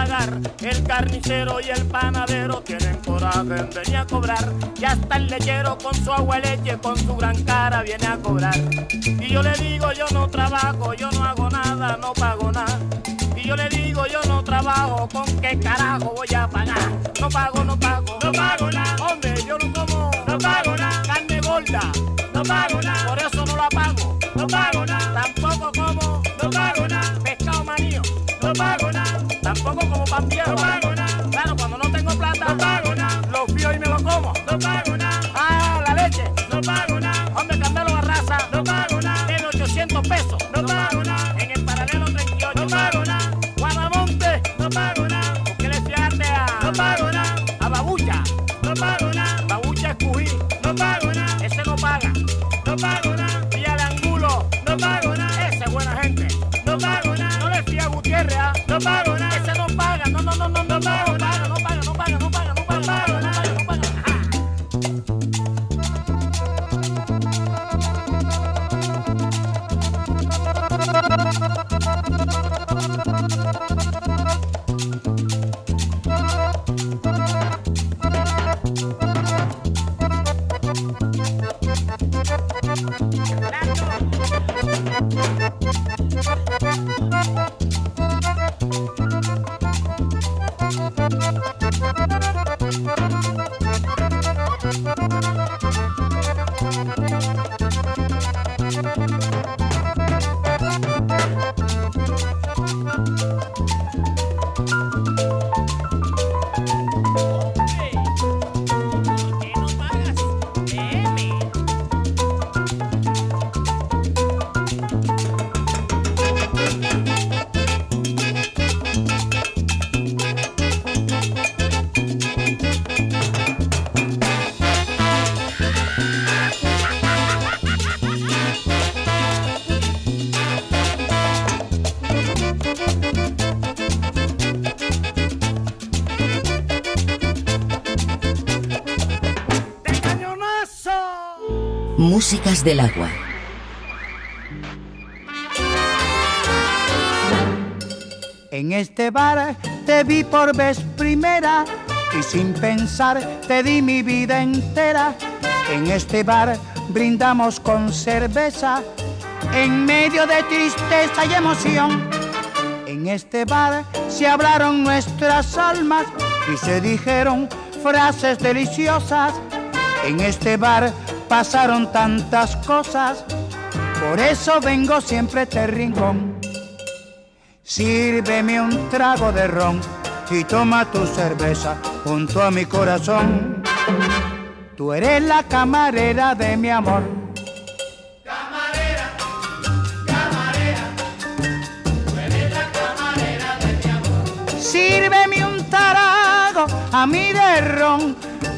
[0.00, 0.40] Pagar?
[0.62, 5.76] El carnicero y el panadero tienen coraje en venir a cobrar, y hasta el lechero
[5.76, 8.56] con su agua y leche, con su gran cara viene a cobrar.
[8.92, 12.78] Y yo le digo, yo no trabajo, yo no hago nada, no pago nada.
[13.36, 16.90] Y yo le digo, yo no trabajo, ¿con qué carajo voy a pagar?
[17.20, 18.96] No pago, no pago, no pago nada.
[19.06, 21.02] Hombre, yo no como, no pago nada.
[21.02, 21.92] Carne gorda,
[22.32, 23.06] no pago nada.
[23.06, 25.22] Por eso no la pago, no pago nada.
[25.22, 27.18] Tampoco como, no pago nada.
[27.22, 28.02] Pescado manío,
[28.42, 29.29] no pago nada.
[29.52, 30.04] Tampoco como
[30.94, 31.28] nada.
[31.28, 32.56] Claro, cuando no tengo plata,
[94.70, 95.09] ¿Qué
[142.30, 143.08] Del agua.
[148.52, 151.64] En este bar te vi por vez primera
[152.16, 155.12] y sin pensar te di mi vida entera.
[155.72, 156.56] En este bar
[156.90, 158.80] brindamos con cerveza
[159.52, 162.08] en medio de tristeza y emoción.
[162.86, 166.06] En este bar se hablaron nuestras almas
[166.54, 167.48] y se dijeron
[167.82, 169.34] frases deliciosas.
[170.06, 170.92] En este bar
[171.30, 173.24] pasaron tantas cosas,
[174.00, 176.40] por eso vengo siempre a este rincón.
[177.62, 179.80] Sírveme un trago de ron
[180.28, 183.62] y toma tu cerveza junto a mi corazón.
[184.76, 187.04] Tú eres la camarera de mi amor.
[194.58, 198.16] Sírveme un trago a mí de ron,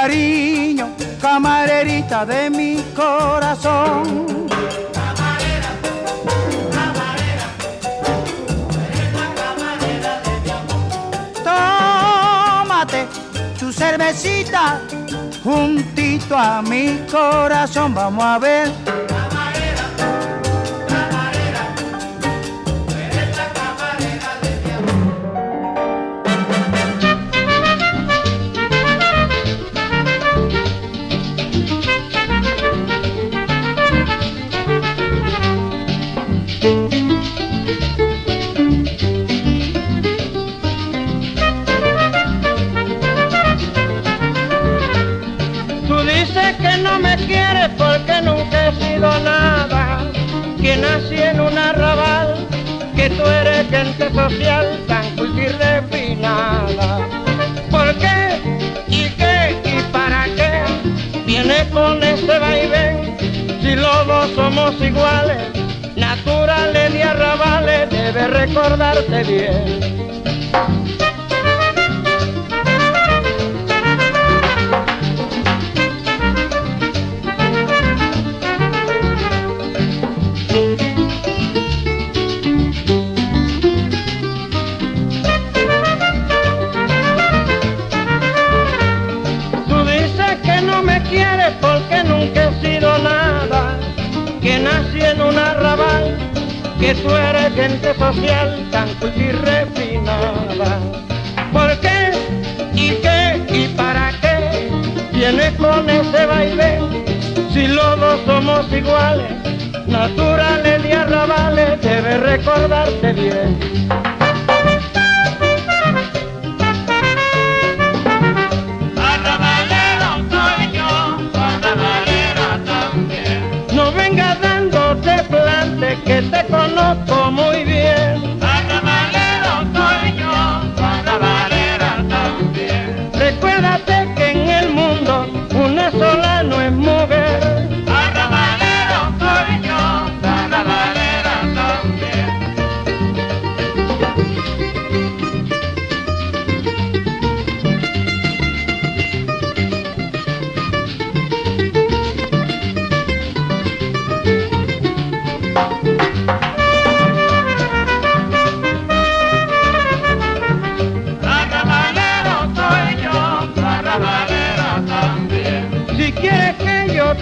[0.00, 0.86] cariño,
[1.20, 4.48] camarerita de mi corazón.
[4.94, 5.70] Camarera,
[6.76, 7.46] camarera,
[8.88, 10.82] eres la camarera de mi amor.
[12.64, 13.00] Tómate
[13.58, 14.80] tu cervecita
[15.44, 17.94] junto a mi corazón.
[17.94, 18.68] Vamos a ver
[53.70, 57.08] gente social tan culta y refinada.
[57.70, 58.40] ¿Por qué?
[58.88, 59.56] ¿Y qué?
[59.64, 61.20] ¿Y para qué?
[61.24, 63.16] Viene con ese vaivén,
[63.62, 65.48] si los dos somos iguales,
[65.96, 69.90] naturales y arrabales, debe recordarte bien.
[96.90, 100.80] Que tú eres gente social tan culta y refinada.
[101.52, 102.10] ¿Por qué?
[102.74, 103.40] ¿Y qué?
[103.48, 104.68] ¿Y para qué?
[105.12, 106.80] Vienes con ese baile
[107.52, 109.32] si los dos somos iguales,
[109.86, 113.56] naturales y arrabales, debes recordarte bien.
[126.28, 127.69] Te conozco muy bien.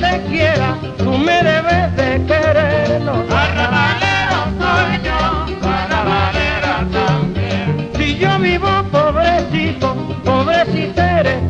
[0.01, 3.27] Te quiera, tú me debes de quererlo.
[3.29, 7.91] Carnavalero soy yo, carnavalera también.
[7.97, 11.48] Si yo vivo pobrecito, pobrecito eres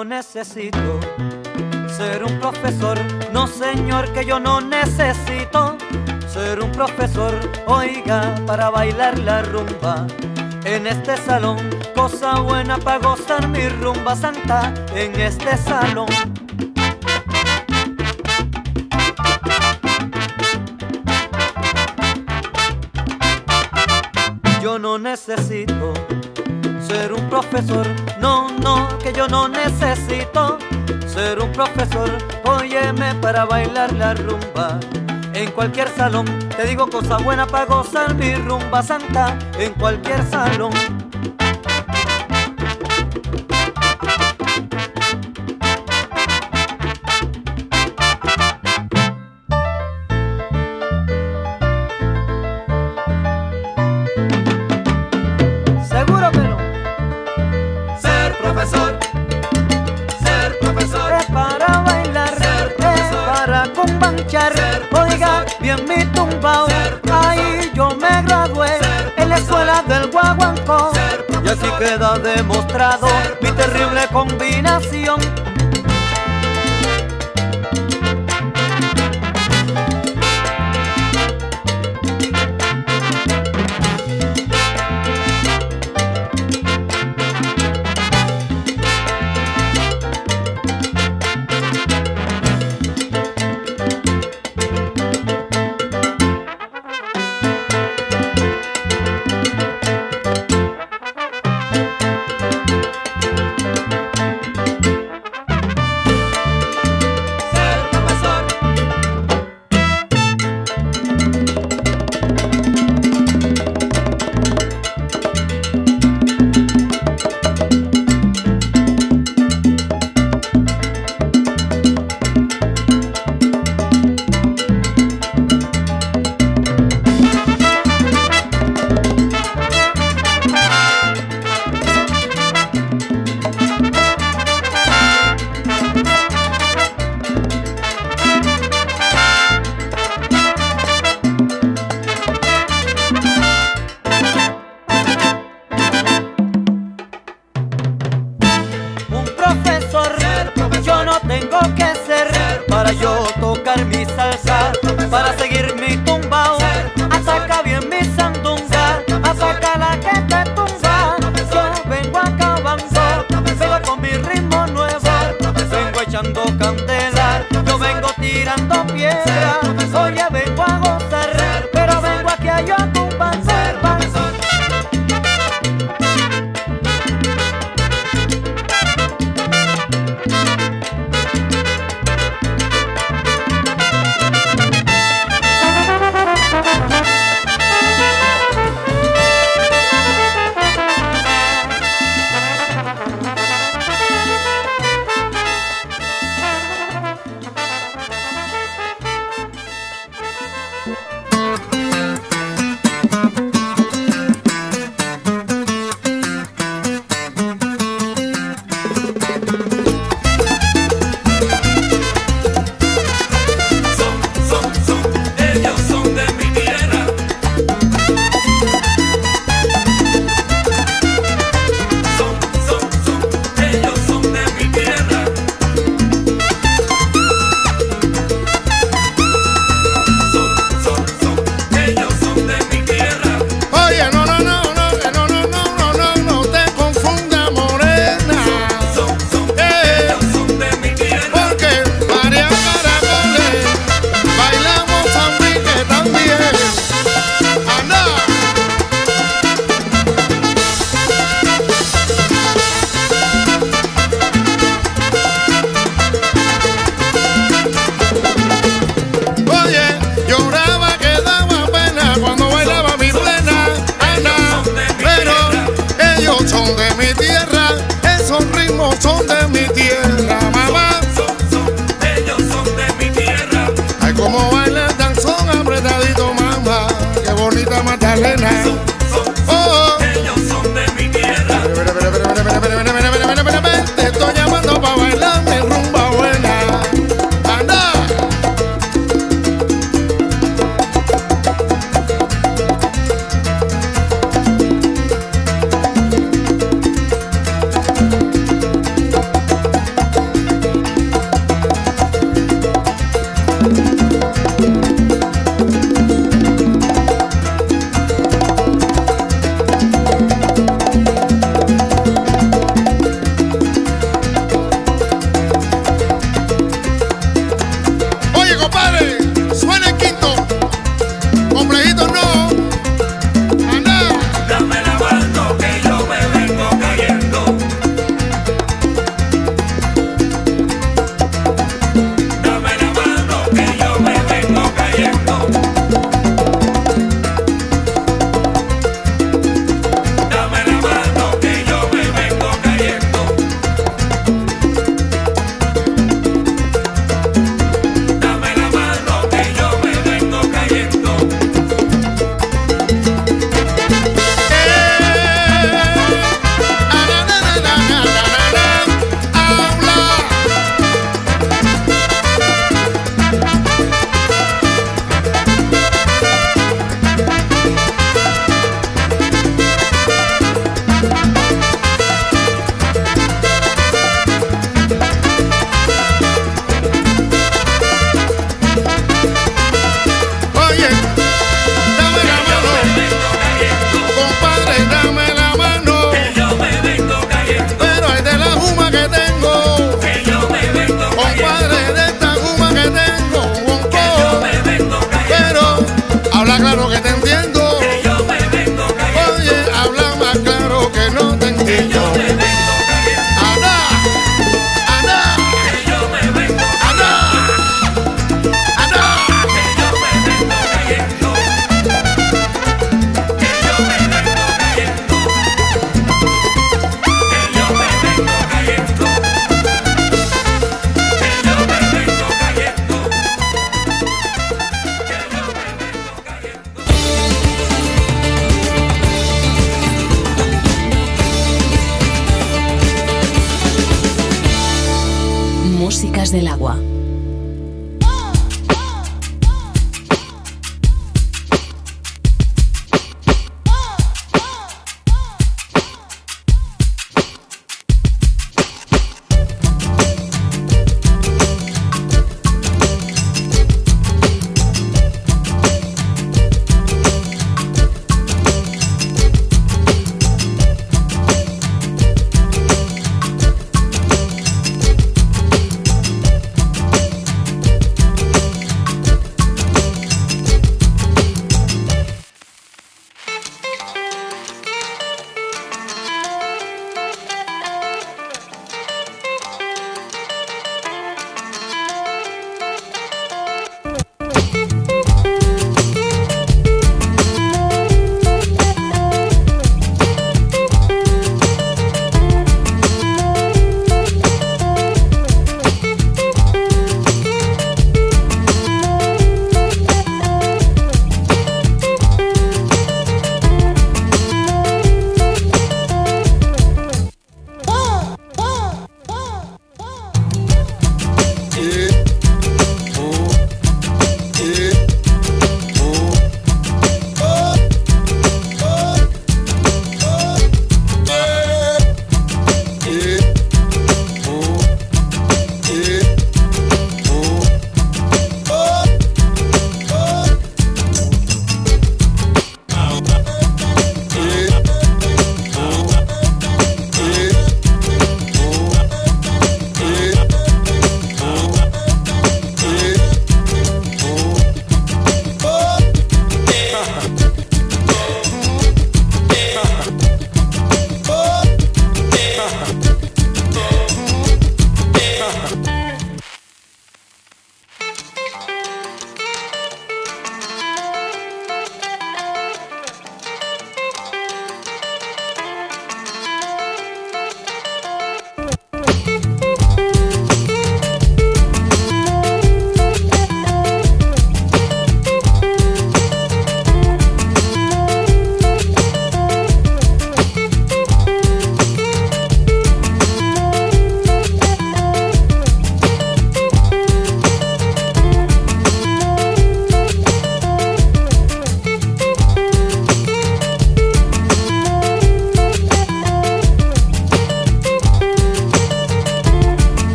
[0.00, 0.98] no necesito
[1.94, 2.98] ser un profesor,
[3.34, 5.76] no señor, que yo no necesito
[6.26, 10.06] ser un profesor, oiga, para bailar la rumba.
[10.64, 11.58] En este salón,
[11.94, 16.08] cosa buena para gozar mi rumba santa, en este salón.
[24.62, 25.92] Yo no necesito
[26.88, 27.86] ser un profesor,
[29.12, 30.58] yo no necesito
[31.06, 32.10] ser un profesor,
[32.44, 34.78] óyeme para bailar la rumba.
[35.32, 36.26] En cualquier salón,
[36.56, 40.72] te digo cosa buena para gozar mi rumba santa, en cualquier salón.
[64.36, 64.88] aprovechar.
[64.92, 66.66] Oiga, bien mi tumbao,
[67.12, 68.78] ahí yo me gradué
[69.16, 70.92] en la escuela del guaguancó.
[71.44, 73.08] Y así queda demostrado
[73.40, 75.20] mi terrible combinación.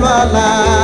[0.00, 0.81] la la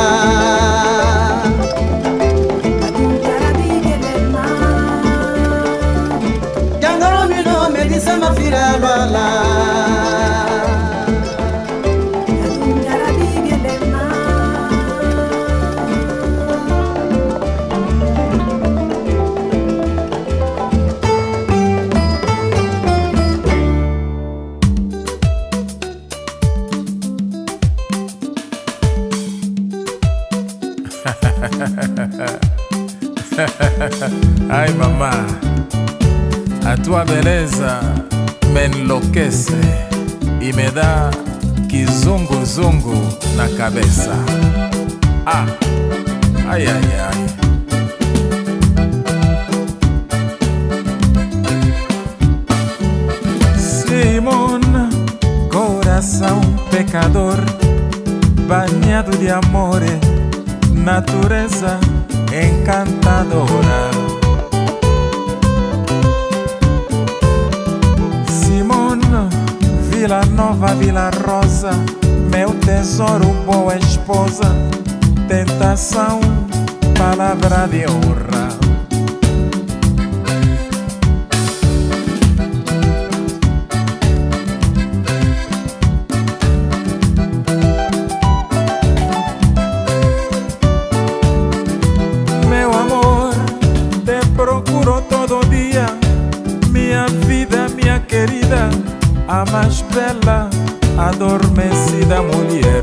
[99.28, 100.48] a mais bela
[100.96, 102.82] adormecida mulher.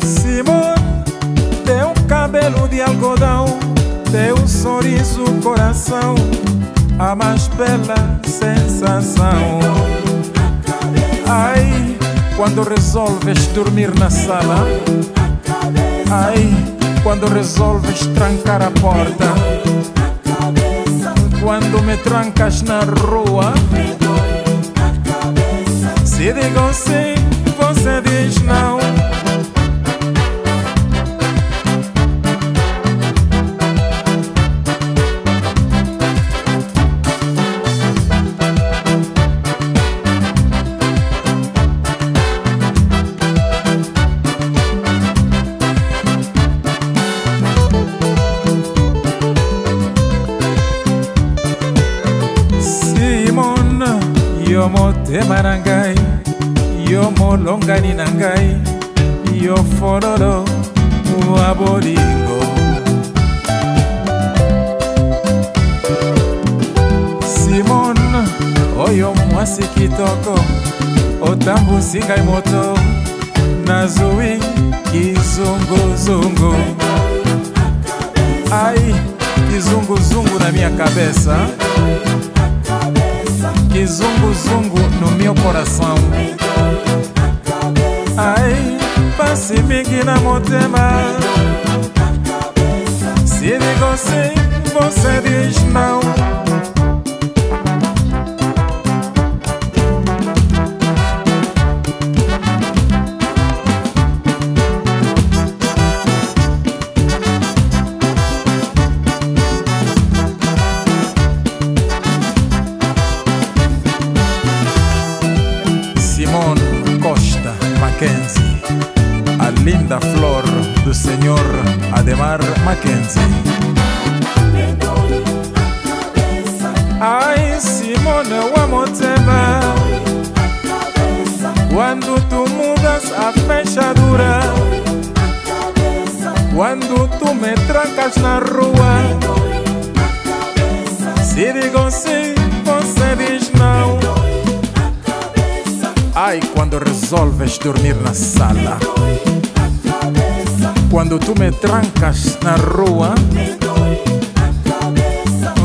[0.00, 1.04] Simone,
[1.64, 3.46] teu cabelo de algodão,
[4.12, 6.14] teu sorriso, coração,
[7.00, 9.58] a mais bela sensação.
[11.28, 11.98] Ai,
[12.36, 14.66] quando resolves dormir na sala,
[16.10, 16.48] ai,
[17.02, 19.51] quando resolves trancar a porta
[21.42, 23.52] quando me trancas na rua.
[26.04, 27.14] Se digo sim,
[27.58, 28.71] você diz não.
[71.92, 72.40] 今该播
[122.22, 123.20] Ademar Mackenzie.
[127.00, 129.60] Ai, Simone wa motema,
[131.74, 134.40] quando tu mudas a fechadura,
[136.54, 139.02] quando tu me trancas na rua,
[141.24, 143.98] se digo sim, você diz não.
[146.14, 148.78] Ai, quando resolves dormir na sala.
[150.92, 153.14] Quando tu me trancas na rua.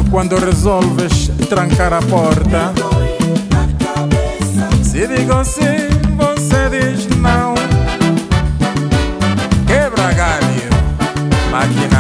[0.10, 2.74] Quando resolves trancar a porta.
[4.82, 7.56] Se digo sim, você diz não.
[9.68, 10.70] Quebra galho,
[11.52, 11.97] máquina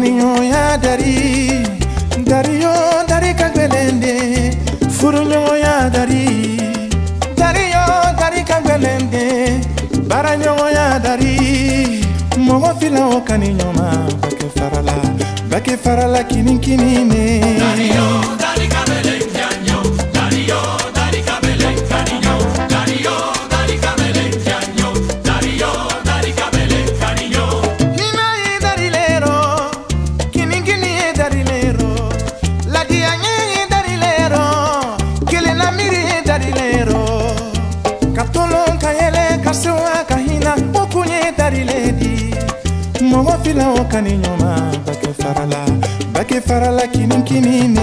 [0.00, 1.16] maniɲɔgɔnya dari
[2.24, 2.72] dariyo
[3.06, 4.14] dari ka gwɛlɛn de
[4.96, 6.24] furuɲɔgɔnya dari
[7.36, 7.84] dariyo
[8.16, 9.24] dari ka gwɛlɛn de
[10.08, 11.36] baaraɲɔgɔnya dari
[12.46, 13.88] mɔgɔ fila o kaniɲɔma
[14.22, 14.96] bake farala
[15.50, 17.24] bake farala kini kini ne.
[17.60, 18.06] Dariyo,
[18.40, 18.80] dari ka
[47.30, 47.79] kimi me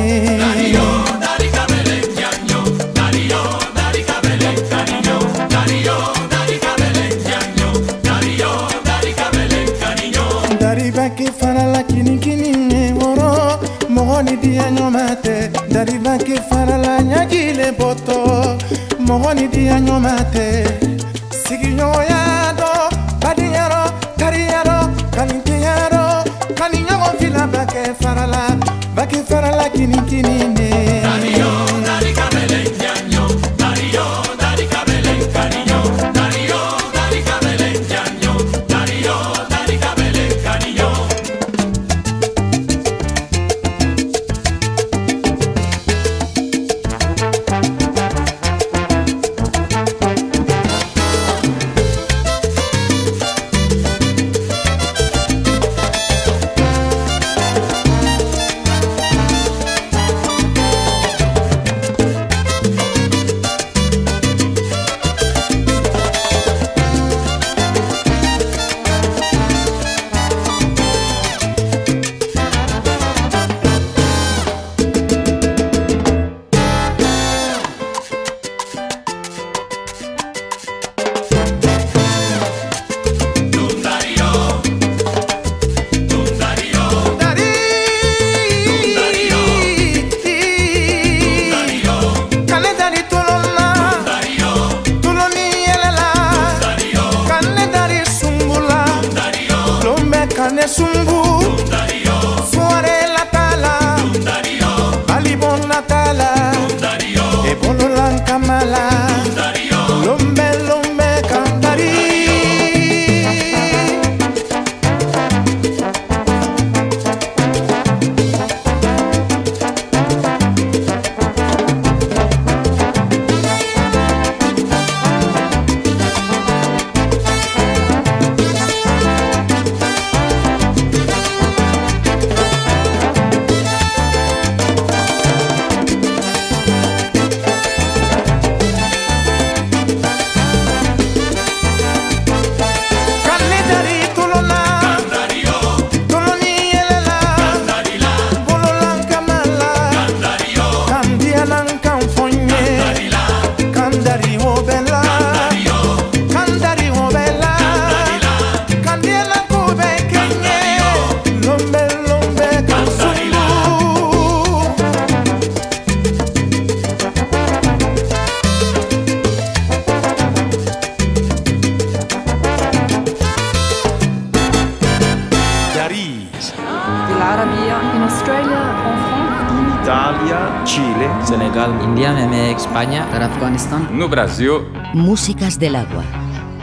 [179.87, 182.11] Italia, Chile, Senegal, India,
[182.51, 184.67] España, Afganistán, no Brasil.
[184.93, 186.03] Músicas del agua.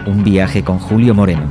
[0.04, 1.48] Un viaje con Julio Moreno.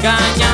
[0.00, 0.49] Engañan,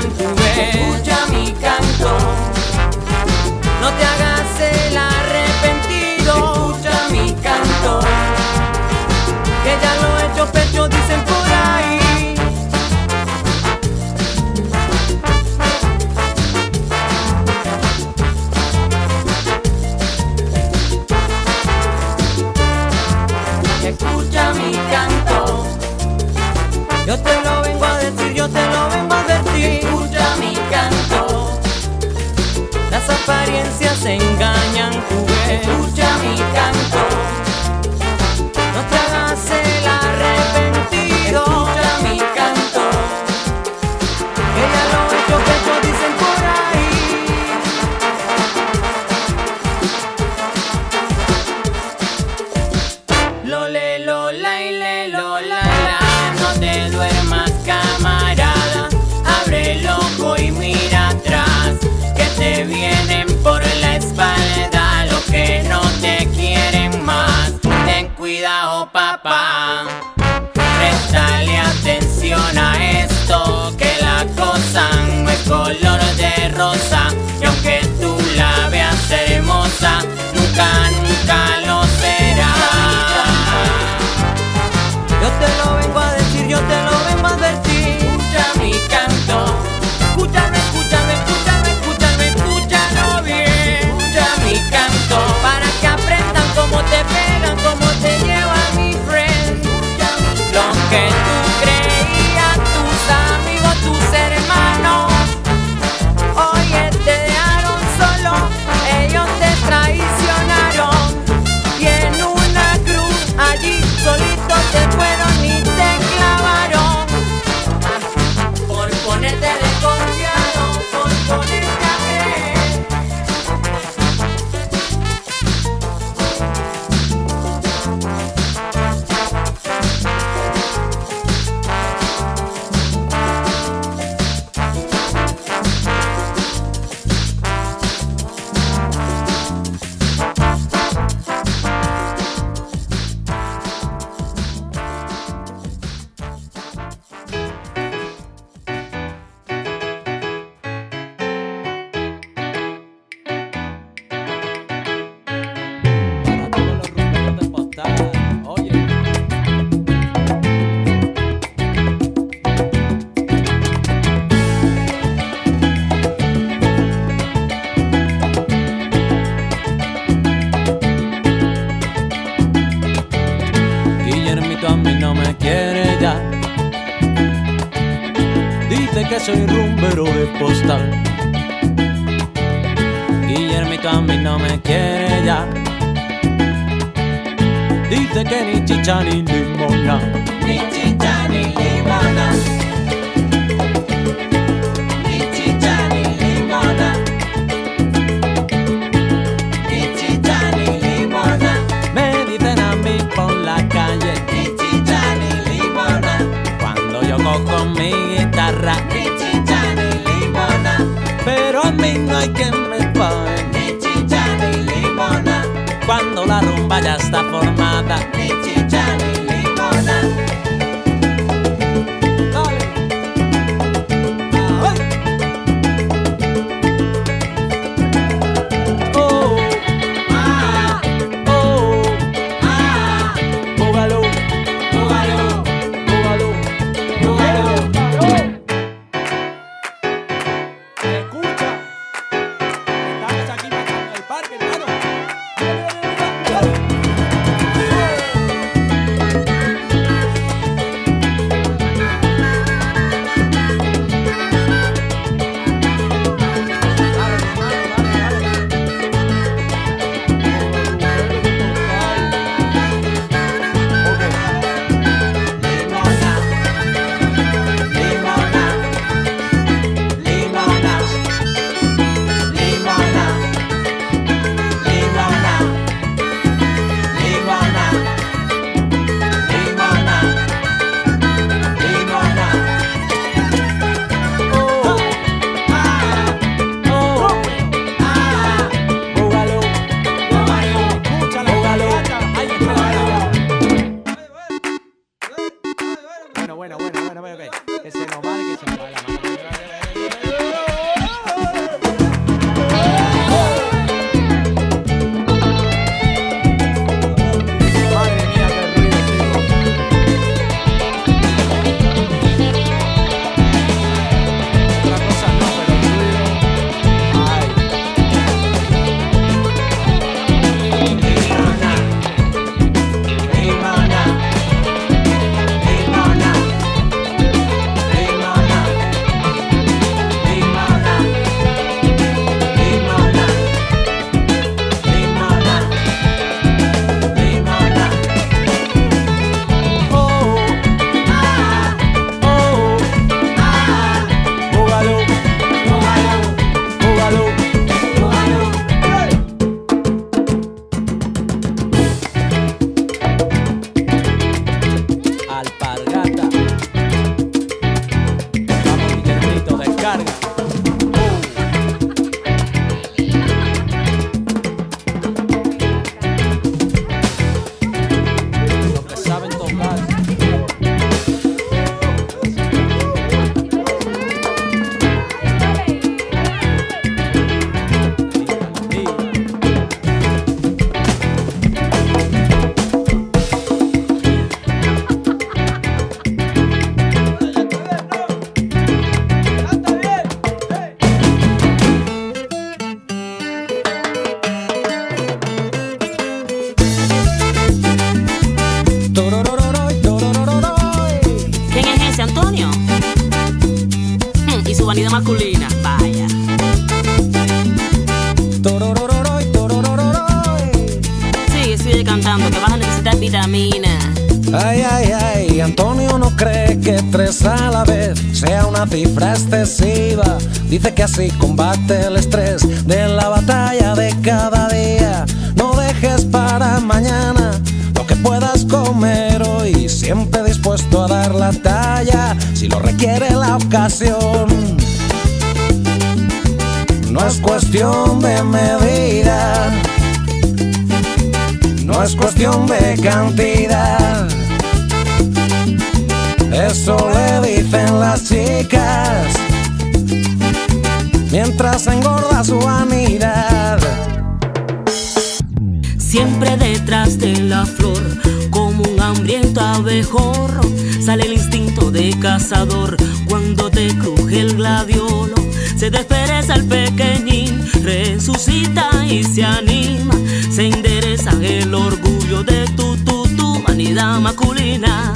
[459.19, 460.23] abejorro,
[460.61, 462.57] sale el instinto de cazador
[462.89, 464.95] cuando te cruje el gladiolo.
[465.37, 469.75] Se despereza el pequeñín, resucita y se anima.
[470.11, 474.73] Se endereza el orgullo de tu, tu, tu vanidad masculina.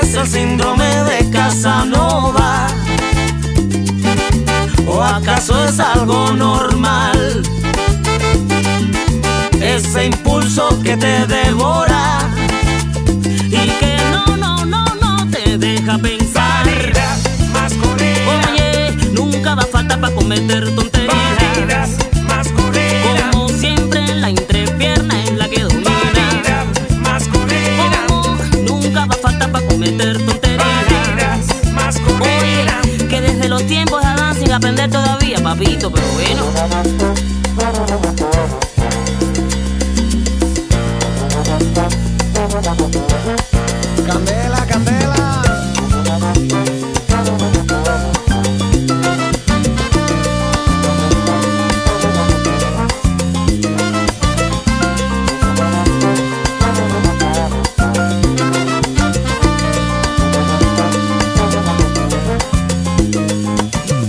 [0.00, 2.66] Es el síndrome de Casanova.
[4.86, 7.42] ¿O acaso es algo normal?
[10.02, 12.28] Ese impulso que te devora
[13.46, 16.66] y que no, no, no, no te deja pensar.
[18.26, 21.90] Oye, nunca va a falta para cometer tonterías.
[23.30, 26.66] Como siempre, la entrepierna es la que domina.
[27.30, 28.36] Como
[28.66, 31.46] nunca va a falta para cometer tonterías.
[32.20, 32.66] Oye,
[33.08, 36.42] que desde los tiempos de Adán sin aprender todavía, papito, pero bueno.
[42.62, 45.42] Candela, candela.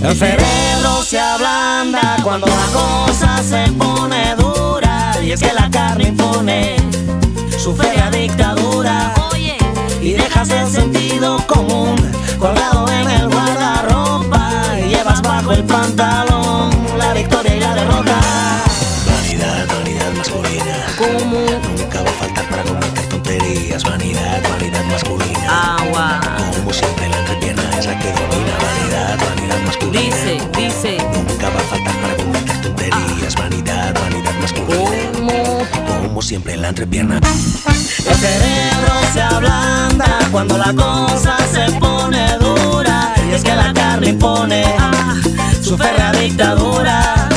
[0.00, 6.08] El cerebro se ablanda cuando la cosa se pone dura y es que la carne
[6.08, 6.76] impone
[7.64, 9.14] su fea dictadura
[10.02, 11.96] y dejas el sentido común
[12.38, 18.20] colgado en el guardarropa y llevas bajo el pantalón la victoria y la derrota.
[19.06, 20.76] Vanidad, vanidad masculina.
[20.98, 21.38] ¿Cómo?
[21.78, 23.82] Nunca va a faltar para cometer tonterías.
[23.82, 25.76] Vanidad, vanidad masculina.
[25.78, 26.20] Agua.
[26.58, 28.58] Como siempre la entrepierna es la que domina.
[28.60, 30.04] Vanidad, vanidad masculina.
[30.04, 30.98] Dice, dice.
[31.14, 32.13] Nunca va a faltar para
[36.34, 37.20] Siempre la entrepierna.
[38.08, 43.14] El cerebro se ablanda cuando la cosa se pone dura.
[43.30, 44.64] Y es que la carne impone
[45.62, 47.28] su férrea dictadura.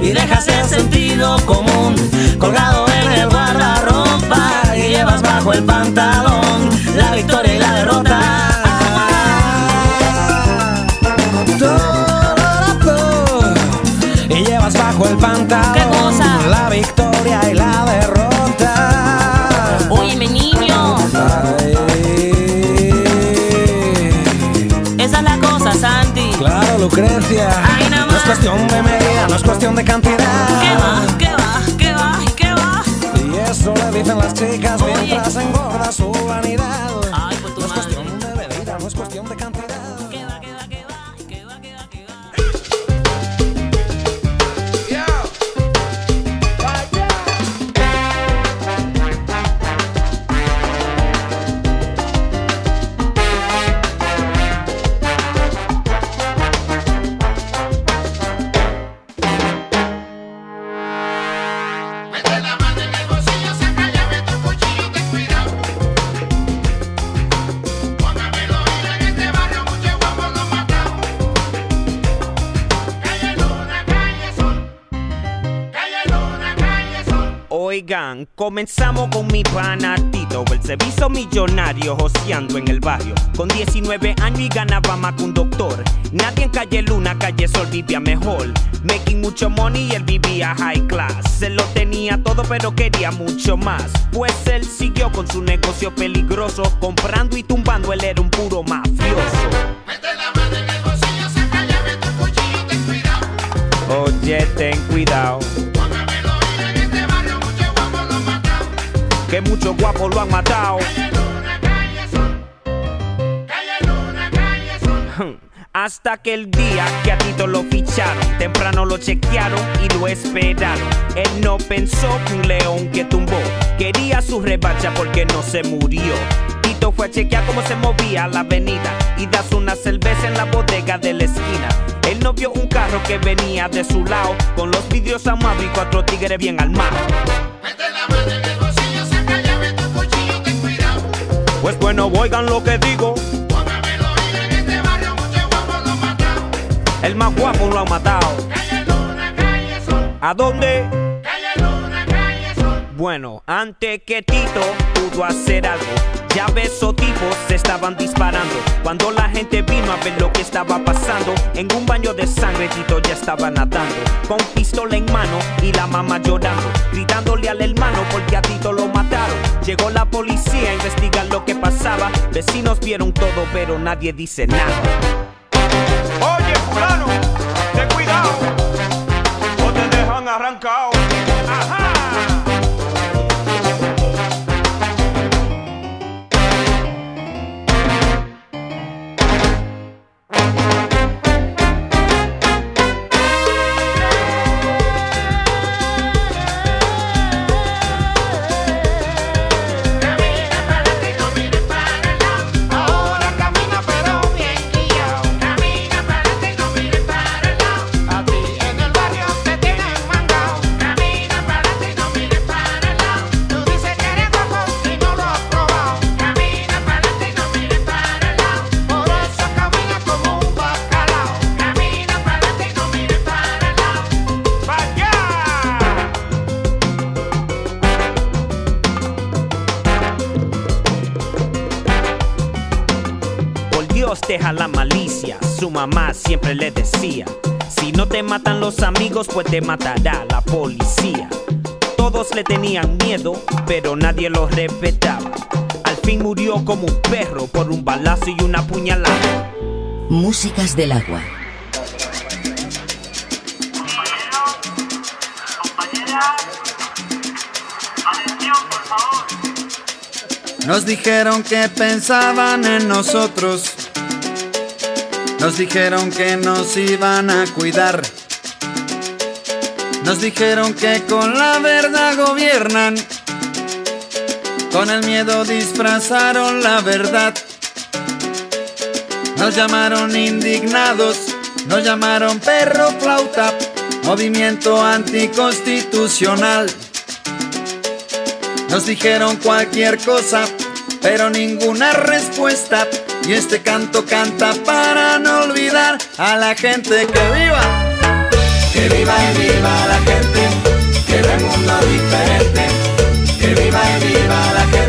[0.00, 1.94] Y dejas el sentido común
[2.38, 4.62] colgado en el guardarropa.
[4.78, 7.51] Y llevas bajo el pantalón la victoria
[28.32, 30.31] cuestión de medida, no es cuestión de cantidad.
[79.42, 83.14] Mi pana Tito, el servicio millonario joseando en el barrio.
[83.36, 85.82] Con 19 años y ganaba más que un doctor.
[86.12, 88.52] Nadie en calle Luna, calle Sol vivía mejor.
[88.84, 91.14] Making mucho money y él vivía high class.
[91.38, 93.90] Se lo tenía todo, pero quería mucho más.
[94.12, 99.48] Pues él siguió con su negocio peligroso, comprando y tumbando, él era un puro mafioso.
[99.86, 104.04] Mete la mano en el bolsillo, saca llave, tu cuchillo, ten cuidado.
[104.04, 105.38] Oye, ten cuidado,
[109.32, 110.78] que muchos guapos lo han matado.
[115.72, 120.86] Hasta que el día que a Tito lo ficharon, temprano lo chequearon y lo esperaron.
[121.16, 123.38] Él no pensó que un león que tumbó
[123.78, 126.12] quería su revancha porque no se murió.
[126.60, 130.44] Tito fue a chequear cómo se movía la avenida y das una cerveza en la
[130.44, 131.70] bodega de la esquina.
[132.06, 135.68] Él no vio un carro que venía de su lado con los vidrios amados y
[135.68, 137.00] cuatro tigres bien armados.
[141.72, 145.14] Pues bueno, oigan lo que digo, en este barrio,
[145.86, 146.42] lo matado.
[147.02, 148.36] el más guapo lo han matado.
[148.46, 150.10] Calle Luna, calle Sol.
[150.20, 151.01] ¿A dónde?
[153.02, 154.60] Bueno, antes que Tito
[154.94, 155.84] pudo hacer algo,
[156.36, 158.54] ya ves esos tipos se estaban disparando.
[158.84, 162.68] Cuando la gente vino a ver lo que estaba pasando, en un baño de sangre
[162.68, 163.92] Tito ya estaba nadando,
[164.28, 168.86] con pistola en mano y la mamá llorando, gritándole al hermano porque a Tito lo
[168.86, 169.36] mataron.
[169.66, 174.80] Llegó la policía a investigar lo que pasaba, vecinos vieron todo pero nadie dice nada.
[176.20, 177.06] Oye, fulano,
[177.74, 178.30] ten cuidado,
[179.66, 181.11] o te dejan arrancado.
[234.52, 237.24] La malicia, su mamá siempre le decía,
[237.74, 241.28] si no te matan los amigos, pues te matará la policía.
[241.96, 245.30] Todos le tenían miedo, pero nadie lo respetaba.
[245.84, 249.52] Al fin murió como un perro por un balazo y una puñalada.
[250.10, 251.22] Músicas del agua.
[260.66, 263.81] Nos dijeron que pensaban en nosotros.
[265.42, 268.00] Nos dijeron que nos iban a cuidar.
[270.04, 272.94] Nos dijeron que con la verdad gobiernan.
[274.70, 277.34] Con el miedo disfrazaron la verdad.
[279.36, 281.18] Nos llamaron indignados.
[281.66, 283.52] Nos llamaron perro flauta.
[284.04, 286.70] Movimiento anticonstitucional.
[288.70, 290.44] Nos dijeron cualquier cosa,
[291.00, 292.86] pero ninguna respuesta.
[293.26, 298.28] Y este canto canta para no olvidar a la gente que viva.
[298.72, 300.42] Que viva y viva la gente,
[301.06, 302.66] que ve mundo diferente.
[303.38, 304.81] Que viva y viva la gente,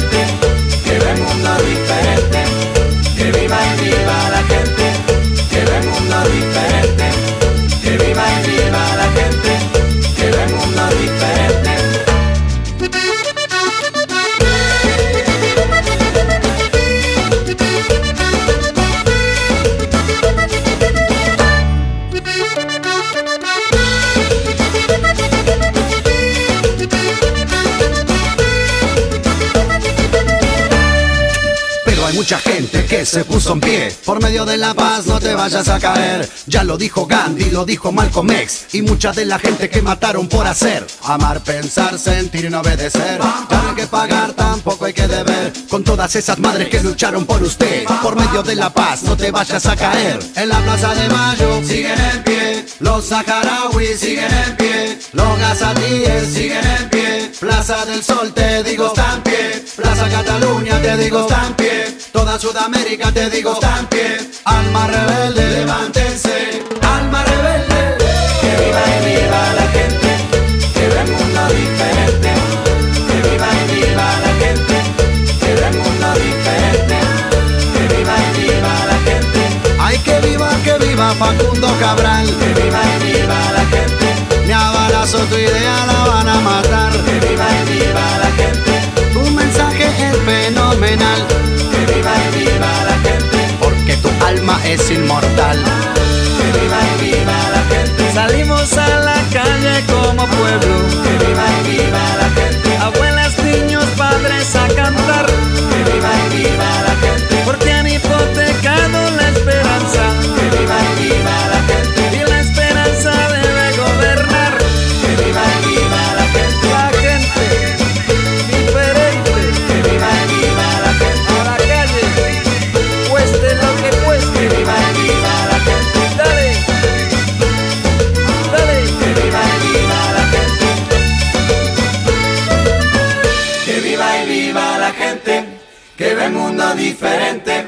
[32.24, 33.94] mucha gente que se puso en pie.
[34.06, 36.30] Por medio de la paz no te vayas a caer.
[36.46, 38.68] Ya lo dijo Gandhi, lo dijo Malcolm X.
[38.72, 40.88] Y mucha de la gente que mataron por hacer.
[41.04, 43.20] Amar, pensar, sentir y no obedecer.
[43.22, 45.52] Hay que pagar, tampoco hay que deber.
[45.70, 47.84] Con todas esas madres que lucharon por usted.
[48.02, 50.18] Por medio de la paz no te vayas a caer.
[50.38, 52.66] En la plaza de Mayo siguen en pie.
[52.80, 54.98] Los saharauis siguen en pie.
[55.12, 57.32] Los gazatíes siguen en pie.
[57.38, 59.66] Plaza del Sol te digo está en pie.
[59.76, 62.03] Plaza Cataluña te digo está en pie.
[62.14, 64.30] Toda Sudamérica te digo en pie.
[64.46, 66.64] Alma rebelde, levántense.
[66.96, 67.80] Alma rebelde.
[68.42, 70.10] Que viva y viva la gente,
[70.76, 72.32] que ve el mundo diferente.
[73.08, 74.76] Que viva y viva la gente,
[75.42, 76.98] que ve el mundo diferente.
[77.74, 79.42] Que viva y viva la gente,
[79.80, 82.28] Ay, que viva, que viva Facundo Cabral.
[82.28, 84.08] que viva y viva la gente,
[84.46, 86.63] Ni a tu idea la van a matar.
[94.66, 95.58] Es inmortal.
[96.38, 101.72] que viva y viva la gente, Salimos a la calle como pueblo, que viva y
[101.72, 105.26] viva la gente, abuelas, niños, padres a cantar,
[137.04, 137.63] diferente.